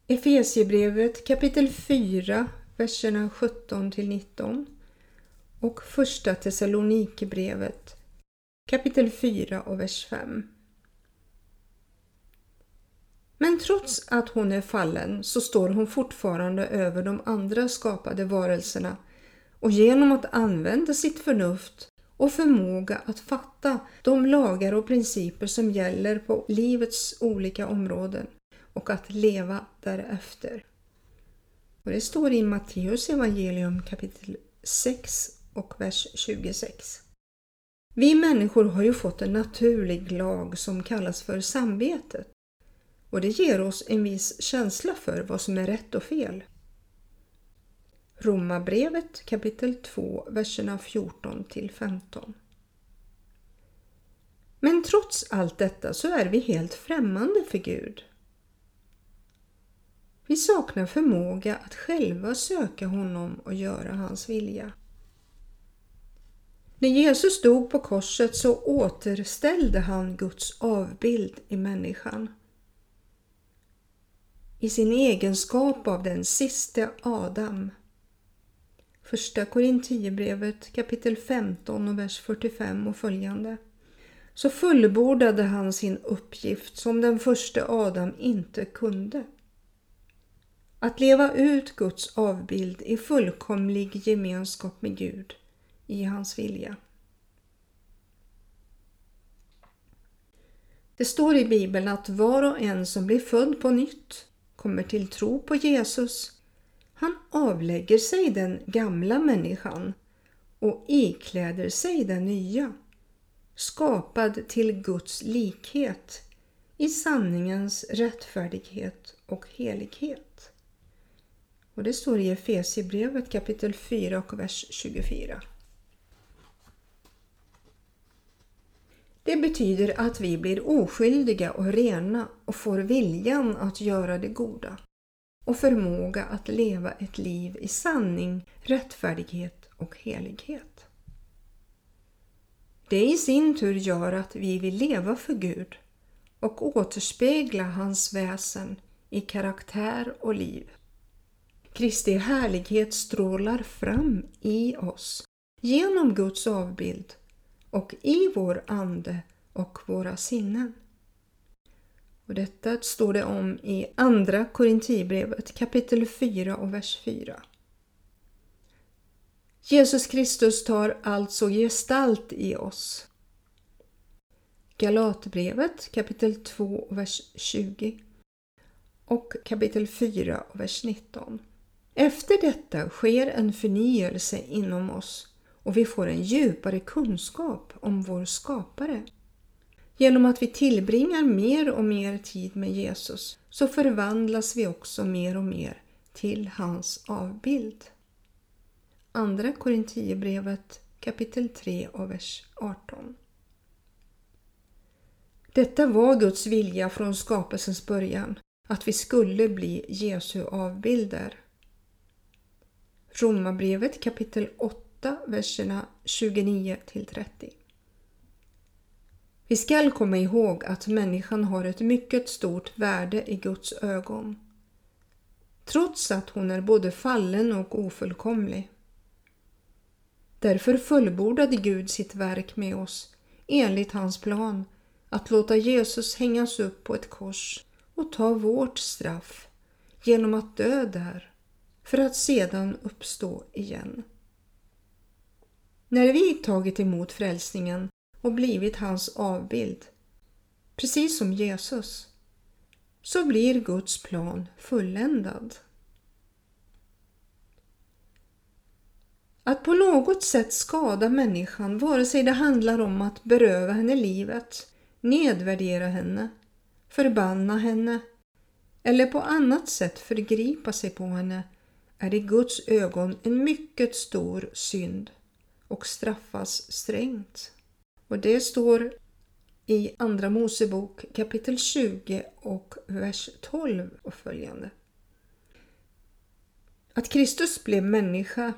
Efesiebrevet 0.07 1.27
kapitel 1.27 1.69
4, 1.69 2.49
verserna 2.77 3.31
17 3.31 3.91
till 3.91 4.09
19 4.09 4.67
och 5.61 5.83
Första 5.83 6.35
Thessalonikerbrevet 6.35 7.97
kapitel 8.71 9.11
4 9.11 9.63
och 9.63 9.81
vers 9.81 10.07
5. 10.07 10.56
Men 13.39 13.59
trots 13.59 14.09
att 14.09 14.29
hon 14.29 14.53
är 14.53 14.61
fallen 14.61 15.25
så 15.25 15.41
står 15.41 15.69
hon 15.69 15.87
fortfarande 15.87 16.67
över 16.67 17.03
de 17.03 17.21
andra 17.25 17.69
skapade 17.69 18.25
varelserna 18.25 18.97
och 19.61 19.71
genom 19.71 20.13
att 20.13 20.35
använda 20.35 20.95
sitt 20.95 21.19
förnuft 21.19 21.89
och 22.17 22.33
förmåga 22.33 23.03
att 23.07 23.21
fatta 23.21 23.79
de 24.03 24.27
lagar 24.27 24.73
och 24.73 24.87
principer 24.87 25.47
som 25.47 25.71
gäller 25.71 26.19
på 26.19 26.45
livets 26.49 27.15
olika 27.21 27.69
områden 27.69 28.27
och 28.73 28.91
att 28.91 29.11
leva 29.11 29.67
därefter. 29.83 30.65
Och 31.83 31.91
det 31.91 32.01
står 32.01 32.33
i 32.33 32.43
Matteus 32.43 33.09
evangelium 33.09 33.83
kapitel 33.83 34.37
6 34.63 35.29
och 35.53 35.81
vers 35.81 36.07
26. 36.15 37.01
Vi 37.95 38.15
människor 38.15 38.65
har 38.65 38.83
ju 38.83 38.93
fått 38.93 39.23
en 39.23 39.33
naturlig 39.33 40.13
lag 40.13 40.59
som 40.59 40.83
kallas 40.83 41.23
för 41.23 41.41
samvetet 41.41 42.36
och 43.11 43.21
det 43.21 43.29
ger 43.29 43.61
oss 43.61 43.85
en 43.87 44.03
viss 44.03 44.43
känsla 44.43 44.95
för 44.95 45.23
vad 45.23 45.41
som 45.41 45.59
är 45.59 45.67
rätt 45.67 45.95
och 45.95 46.03
fel. 46.03 46.45
Romarbrevet 48.19 49.27
kapitel 49.27 49.75
2, 49.75 50.29
verserna 50.31 50.79
14 50.79 51.45
till 51.45 51.71
15. 51.71 52.35
Men 54.61 54.83
trots 54.83 55.27
allt 55.31 55.59
detta 55.59 55.95
så 55.95 56.09
är 56.09 56.27
vi 56.27 56.39
helt 56.39 56.75
främmande 56.75 57.45
för 57.51 57.59
Gud. 57.59 58.05
Vi 60.27 60.37
saknar 60.37 60.87
förmåga 60.87 61.57
att 61.57 61.75
själva 61.75 62.35
söka 62.35 62.87
honom 62.87 63.41
och 63.45 63.55
göra 63.55 63.93
hans 63.95 64.29
vilja. 64.29 64.73
När 66.79 66.89
Jesus 66.89 67.43
dog 67.43 67.71
på 67.71 67.79
korset 67.79 68.37
så 68.37 68.63
återställde 68.63 69.81
han 69.81 70.17
Guds 70.17 70.61
avbild 70.61 71.41
i 71.49 71.57
människan 71.57 72.29
i 74.59 74.71
sin 74.71 74.93
egenskap 74.93 75.89
av 75.89 76.03
den 76.03 76.25
siste 76.25 76.91
Adam. 77.03 77.71
Första 79.03 79.45
Korintierbrevet 79.45 80.73
kapitel 80.73 81.17
15 81.17 81.89
och 81.89 81.99
vers 81.99 82.21
45 82.21 82.87
och 82.87 82.97
följande. 82.97 83.57
Så 84.35 84.51
fullbordade 84.51 85.43
han 85.43 85.73
sin 85.73 85.97
uppgift 85.97 86.77
som 86.77 87.01
den 87.01 87.19
första 87.19 87.69
Adam 87.69 88.13
inte 88.19 88.65
kunde. 88.65 89.25
Att 90.79 91.01
leva 91.01 91.35
ut 91.35 91.77
Guds 91.77 92.19
avbild 92.19 92.83
i 92.83 92.97
fullkomlig 92.97 94.09
gemenskap 94.09 94.83
med 94.83 94.97
Gud 94.97 95.35
i 95.87 96.05
hans 96.05 96.39
vilja. 96.39 96.77
Det 100.97 101.05
står 101.05 101.37
i 101.37 101.45
Bibeln 101.45 101.89
att 101.89 102.09
var 102.09 102.43
och 102.43 102.61
en 102.61 102.87
som 102.87 103.07
blir 103.07 103.19
född 103.19 103.61
på 103.61 103.71
nytt 103.71 104.27
kommer 104.57 104.83
till 104.83 105.09
tro 105.09 105.43
på 105.43 105.55
Jesus, 105.55 106.33
han 106.95 107.17
avlägger 107.31 107.99
sig 107.99 108.31
den 108.31 108.61
gamla 108.67 109.19
människan 109.19 109.93
och 110.59 110.85
ikläder 110.89 111.69
sig 111.69 112.05
den 112.05 112.25
nya, 112.25 112.73
skapad 113.55 114.49
till 114.49 114.73
Guds 114.73 115.23
likhet 115.23 116.23
i 116.77 116.89
sanningens 116.89 117.85
rättfärdighet 117.91 119.15
och 119.27 119.47
helighet. 119.57 120.51
Och 121.75 121.83
Det 121.83 121.93
står 121.93 122.21
i 122.21 122.31
Efesierbrevet 122.31 123.31
kapitel 123.31 123.73
4 123.75 124.19
och 124.19 124.39
vers 124.39 124.67
24. 124.71 125.43
Det 129.27 129.37
betyder 129.37 130.01
att 130.01 130.21
vi 130.21 130.39
blir 130.39 130.69
oskyldiga 130.69 131.51
och 131.53 131.65
rena 131.65 132.29
och 132.45 132.55
får 132.55 132.79
viljan 132.79 133.57
att 133.57 133.81
göra 133.81 134.19
det 134.19 134.29
goda 134.29 134.79
och 135.45 135.57
förmåga 135.57 136.25
att 136.25 136.49
leva 136.49 136.91
ett 136.91 137.19
liv 137.19 137.57
i 137.61 137.69
sanning, 137.69 138.49
rättfärdighet 138.61 139.69
och 139.77 139.97
helighet. 139.99 140.85
Det 142.89 143.05
i 143.05 143.17
sin 143.17 143.59
tur 143.59 143.75
gör 143.75 144.13
att 144.13 144.37
vi 144.37 144.59
vill 144.59 144.77
leva 144.77 145.17
för 145.17 145.35
Gud 145.35 145.77
och 146.41 146.77
återspegla 146.77 147.65
hans 147.65 148.15
väsen 148.15 148.77
i 149.11 149.21
karaktär 149.21 150.15
och 150.21 150.35
liv. 150.35 150.71
Kristi 151.73 152.15
härlighet 152.15 152.95
strålar 152.95 153.59
fram 153.59 154.27
i 154.41 154.77
oss 154.77 155.25
genom 155.61 156.15
Guds 156.15 156.47
avbild 156.47 157.15
och 157.77 157.95
i 158.03 158.33
vår 158.35 158.65
ande 158.67 159.23
och 159.53 159.79
våra 159.87 160.17
sinnen. 160.17 160.75
Och 162.27 162.35
detta 162.35 162.79
står 162.81 163.13
det 163.13 163.25
om 163.25 163.59
i 163.59 163.87
Andra 163.95 164.45
Korintierbrevet 164.45 165.55
kapitel 165.55 166.07
4 166.07 166.57
och 166.57 166.75
vers 166.75 166.99
4. 167.05 167.43
Jesus 169.63 170.07
Kristus 170.07 170.65
tar 170.65 170.99
alltså 171.03 171.49
gestalt 171.49 172.33
i 172.33 172.57
oss. 172.57 173.07
Galatbrevet 174.79 175.93
kapitel 175.93 176.35
2 176.35 176.87
vers 176.91 177.23
20 177.35 178.05
och 179.05 179.33
kapitel 179.45 179.87
4 179.87 180.45
vers 180.53 180.85
19. 180.85 181.39
Efter 181.95 182.41
detta 182.41 182.89
sker 182.89 183.27
en 183.27 183.53
förnyelse 183.53 184.39
inom 184.49 184.91
oss 184.91 185.36
och 185.67 185.77
vi 185.77 185.85
får 185.85 186.07
en 186.07 186.23
djupare 186.23 186.81
kunskap 186.81 187.73
om 187.81 188.03
vår 188.03 188.25
skapare. 188.25 189.03
Genom 189.97 190.25
att 190.25 190.43
vi 190.43 190.47
tillbringar 190.47 191.23
mer 191.23 191.71
och 191.71 191.85
mer 191.85 192.19
tid 192.19 192.57
med 192.57 192.73
Jesus 192.73 193.39
så 193.51 193.69
förvandlas 193.69 194.57
vi 194.57 194.67
också 194.67 195.05
mer 195.05 195.37
och 195.37 195.45
mer 195.45 195.83
till 196.13 196.49
hans 196.49 197.05
avbild. 197.09 197.85
Andra 199.13 199.53
Korintierbrevet 199.53 200.81
kapitel 201.01 201.49
3 201.49 201.89
och 201.89 202.11
vers 202.11 202.47
18. 202.55 203.17
Detta 205.53 205.87
var 205.87 206.21
Guds 206.21 206.47
vilja 206.47 206.91
från 206.91 207.15
skapelsens 207.15 207.87
början, 207.87 208.39
att 208.69 208.89
vi 208.89 208.93
skulle 208.93 209.49
bli 209.49 209.85
Jesu 209.89 210.45
avbilder. 210.45 211.41
Romarbrevet 213.09 214.03
kapitel 214.03 214.49
8 214.59 214.86
8, 215.01 215.17
verserna 215.27 215.87
29 216.05 216.77
till 216.87 217.07
30. 217.07 217.51
Vi 219.49 219.57
skall 219.57 219.93
komma 219.93 220.19
ihåg 220.19 220.65
att 220.65 220.87
människan 220.87 221.45
har 221.45 221.65
ett 221.65 221.81
mycket 221.81 222.29
stort 222.29 222.79
värde 222.79 223.31
i 223.31 223.37
Guds 223.37 223.73
ögon. 223.73 224.41
Trots 225.65 226.11
att 226.11 226.31
hon 226.31 226.51
är 226.51 226.61
både 226.61 226.91
fallen 226.91 227.53
och 227.53 227.79
ofullkomlig. 227.79 228.71
Därför 230.39 230.77
fullbordade 230.77 231.57
Gud 231.57 231.91
sitt 231.91 232.15
verk 232.15 232.57
med 232.57 232.77
oss 232.77 233.15
enligt 233.47 233.93
hans 233.93 234.21
plan 234.21 234.65
att 235.09 235.31
låta 235.31 235.57
Jesus 235.57 236.17
hängas 236.17 236.61
upp 236.61 236.85
på 236.85 236.95
ett 236.95 237.11
kors 237.11 237.65
och 237.95 238.13
ta 238.13 238.35
vårt 238.35 238.79
straff 238.79 239.49
genom 240.05 240.35
att 240.35 240.57
dö 240.57 240.85
där 240.85 241.31
för 241.85 241.99
att 241.99 242.17
sedan 242.17 242.77
uppstå 242.83 243.45
igen. 243.53 244.03
När 245.89 246.13
vi 246.13 246.35
tagit 246.35 246.81
emot 246.81 247.13
frälsningen 247.13 247.89
och 248.21 248.33
blivit 248.33 248.77
hans 248.77 249.09
avbild, 249.09 249.85
precis 250.77 251.19
som 251.19 251.33
Jesus, 251.33 252.09
så 253.03 253.25
blir 253.25 253.61
Guds 253.61 254.03
plan 254.03 254.47
fulländad. 254.59 255.55
Att 259.45 259.65
på 259.65 259.73
något 259.73 260.23
sätt 260.23 260.53
skada 260.53 261.09
människan, 261.09 261.79
vare 261.79 262.05
sig 262.05 262.23
det 262.23 262.33
handlar 262.33 262.79
om 262.79 263.03
att 263.03 263.25
beröva 263.25 263.73
henne 263.73 263.95
livet, 263.95 264.73
nedvärdera 265.01 265.87
henne, 265.87 266.29
förbanna 266.89 267.59
henne 267.59 268.01
eller 268.83 269.07
på 269.07 269.21
annat 269.21 269.69
sätt 269.69 269.99
förgripa 269.99 270.73
sig 270.73 270.91
på 270.91 271.05
henne, 271.05 271.43
är 271.99 272.15
i 272.15 272.21
Guds 272.21 272.69
ögon 272.69 273.17
en 273.23 273.45
mycket 273.45 273.97
stor 273.97 274.51
synd 274.53 275.11
och 275.69 275.87
straffas 275.87 276.73
strängt. 276.73 277.53
Och 278.09 278.19
det 278.19 278.41
står 278.41 278.93
i 279.67 279.91
Andra 279.97 280.31
Mosebok 280.31 281.05
kapitel 281.15 281.59
20 281.59 282.25
och 282.37 282.75
vers 282.87 283.31
12 283.41 283.91
och 284.03 284.15
följande. 284.15 284.71
Att 286.93 287.09
Kristus 287.09 287.65
blev 287.65 287.83
människa 287.83 288.53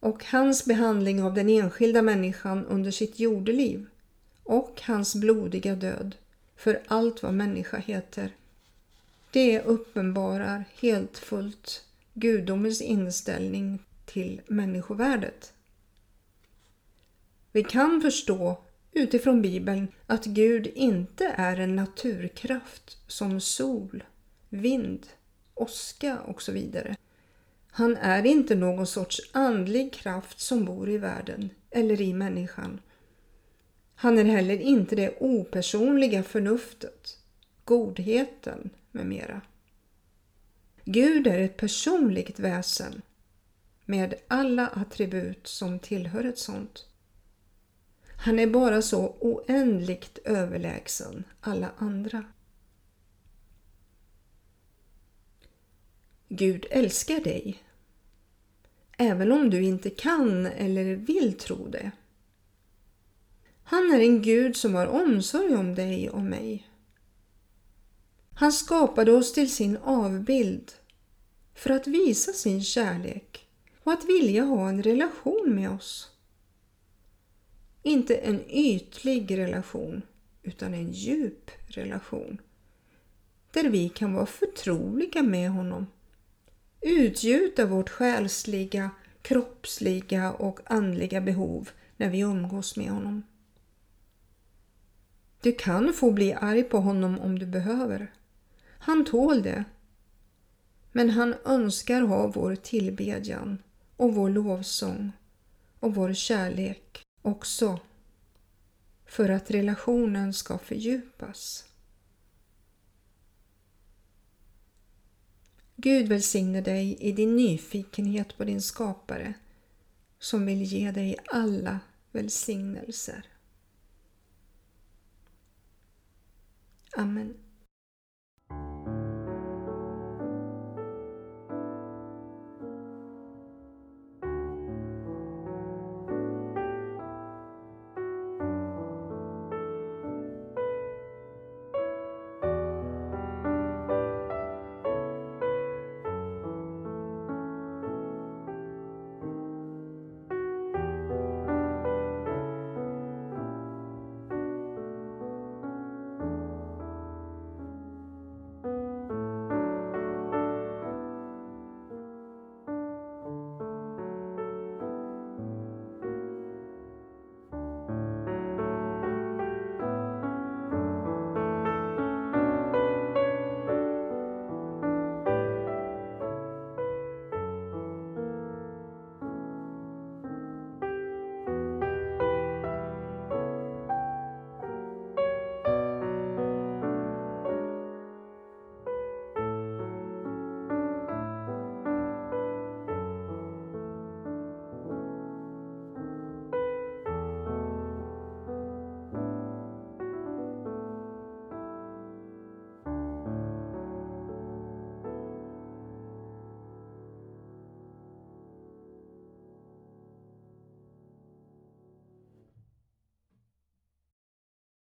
och 0.00 0.24
hans 0.24 0.64
behandling 0.64 1.22
av 1.22 1.34
den 1.34 1.48
enskilda 1.48 2.02
människan 2.02 2.66
under 2.66 2.90
sitt 2.90 3.18
jordeliv 3.18 3.86
och 4.42 4.80
hans 4.82 5.14
blodiga 5.14 5.74
död 5.74 6.16
för 6.56 6.82
allt 6.86 7.22
vad 7.22 7.34
människa 7.34 7.76
heter. 7.76 8.30
Det 9.30 9.60
uppenbarar 9.60 10.64
helt 10.80 11.18
fullt 11.18 11.84
gudomens 12.14 12.80
inställning 12.80 13.78
till 14.04 14.40
människovärdet. 14.46 15.52
Vi 17.52 17.64
kan 17.64 18.00
förstå 18.00 18.64
utifrån 18.92 19.42
Bibeln 19.42 19.88
att 20.06 20.24
Gud 20.24 20.66
inte 20.66 21.34
är 21.36 21.56
en 21.56 21.76
naturkraft 21.76 22.98
som 23.06 23.40
sol, 23.40 24.04
vind, 24.48 25.06
åska 25.54 26.20
och 26.20 26.42
så 26.42 26.52
vidare. 26.52 26.96
Han 27.70 27.96
är 27.96 28.26
inte 28.26 28.54
någon 28.54 28.86
sorts 28.86 29.20
andlig 29.32 29.92
kraft 29.92 30.40
som 30.40 30.64
bor 30.64 30.90
i 30.90 30.98
världen 30.98 31.50
eller 31.70 32.00
i 32.00 32.14
människan. 32.14 32.80
Han 33.94 34.18
är 34.18 34.24
heller 34.24 34.60
inte 34.60 34.96
det 34.96 35.16
opersonliga 35.20 36.22
förnuftet, 36.22 37.18
godheten 37.64 38.70
med 38.90 39.06
mera. 39.06 39.40
Gud 40.84 41.26
är 41.26 41.38
ett 41.38 41.56
personligt 41.56 42.38
väsen 42.38 43.02
med 43.84 44.14
alla 44.28 44.66
attribut 44.66 45.46
som 45.46 45.78
tillhör 45.78 46.24
ett 46.24 46.38
sånt. 46.38 46.86
Han 48.22 48.38
är 48.38 48.46
bara 48.46 48.82
så 48.82 49.16
oändligt 49.20 50.18
överlägsen 50.24 51.24
alla 51.40 51.72
andra. 51.76 52.24
Gud 56.28 56.66
älskar 56.70 57.20
dig. 57.20 57.62
Även 58.98 59.32
om 59.32 59.50
du 59.50 59.62
inte 59.62 59.90
kan 59.90 60.46
eller 60.46 60.96
vill 60.96 61.38
tro 61.38 61.68
det. 61.68 61.90
Han 63.62 63.92
är 63.92 64.00
en 64.00 64.22
Gud 64.22 64.56
som 64.56 64.74
har 64.74 64.86
omsorg 64.86 65.54
om 65.54 65.74
dig 65.74 66.10
och 66.10 66.22
mig. 66.22 66.68
Han 68.34 68.52
skapade 68.52 69.12
oss 69.12 69.32
till 69.32 69.54
sin 69.54 69.76
avbild 69.76 70.72
för 71.54 71.70
att 71.70 71.86
visa 71.86 72.32
sin 72.32 72.62
kärlek 72.62 73.48
och 73.84 73.92
att 73.92 74.04
vilja 74.04 74.44
ha 74.44 74.68
en 74.68 74.82
relation 74.82 75.54
med 75.54 75.70
oss. 75.70 76.10
Inte 77.82 78.16
en 78.16 78.50
ytlig 78.50 79.38
relation 79.38 80.02
utan 80.42 80.74
en 80.74 80.92
djup 80.92 81.50
relation. 81.66 82.40
Där 83.52 83.70
vi 83.70 83.88
kan 83.88 84.14
vara 84.14 84.26
förtroliga 84.26 85.22
med 85.22 85.50
honom. 85.50 85.86
Utgjuta 86.80 87.66
vårt 87.66 87.88
själsliga, 87.88 88.90
kroppsliga 89.22 90.32
och 90.32 90.60
andliga 90.64 91.20
behov 91.20 91.70
när 91.96 92.10
vi 92.10 92.20
umgås 92.20 92.76
med 92.76 92.90
honom. 92.90 93.22
Du 95.42 95.52
kan 95.52 95.92
få 95.92 96.10
bli 96.10 96.32
arg 96.32 96.62
på 96.62 96.78
honom 96.78 97.18
om 97.18 97.38
du 97.38 97.46
behöver. 97.46 98.12
Han 98.78 99.04
tål 99.04 99.42
det. 99.42 99.64
Men 100.92 101.10
han 101.10 101.34
önskar 101.44 102.02
ha 102.02 102.26
vår 102.26 102.54
tillbedjan 102.54 103.58
och 103.96 104.14
vår 104.14 104.30
lovsång 104.30 105.12
och 105.80 105.94
vår 105.94 106.14
kärlek 106.14 107.06
också 107.22 107.80
för 109.04 109.28
att 109.28 109.50
relationen 109.50 110.32
ska 110.32 110.58
fördjupas. 110.58 111.64
Gud 115.76 116.08
välsigne 116.08 116.60
dig 116.60 116.96
i 117.00 117.12
din 117.12 117.36
nyfikenhet 117.36 118.36
på 118.36 118.44
din 118.44 118.62
skapare 118.62 119.34
som 120.18 120.46
vill 120.46 120.62
ge 120.62 120.90
dig 120.90 121.16
alla 121.26 121.80
välsignelser. 122.12 123.26
Amen. 126.96 127.49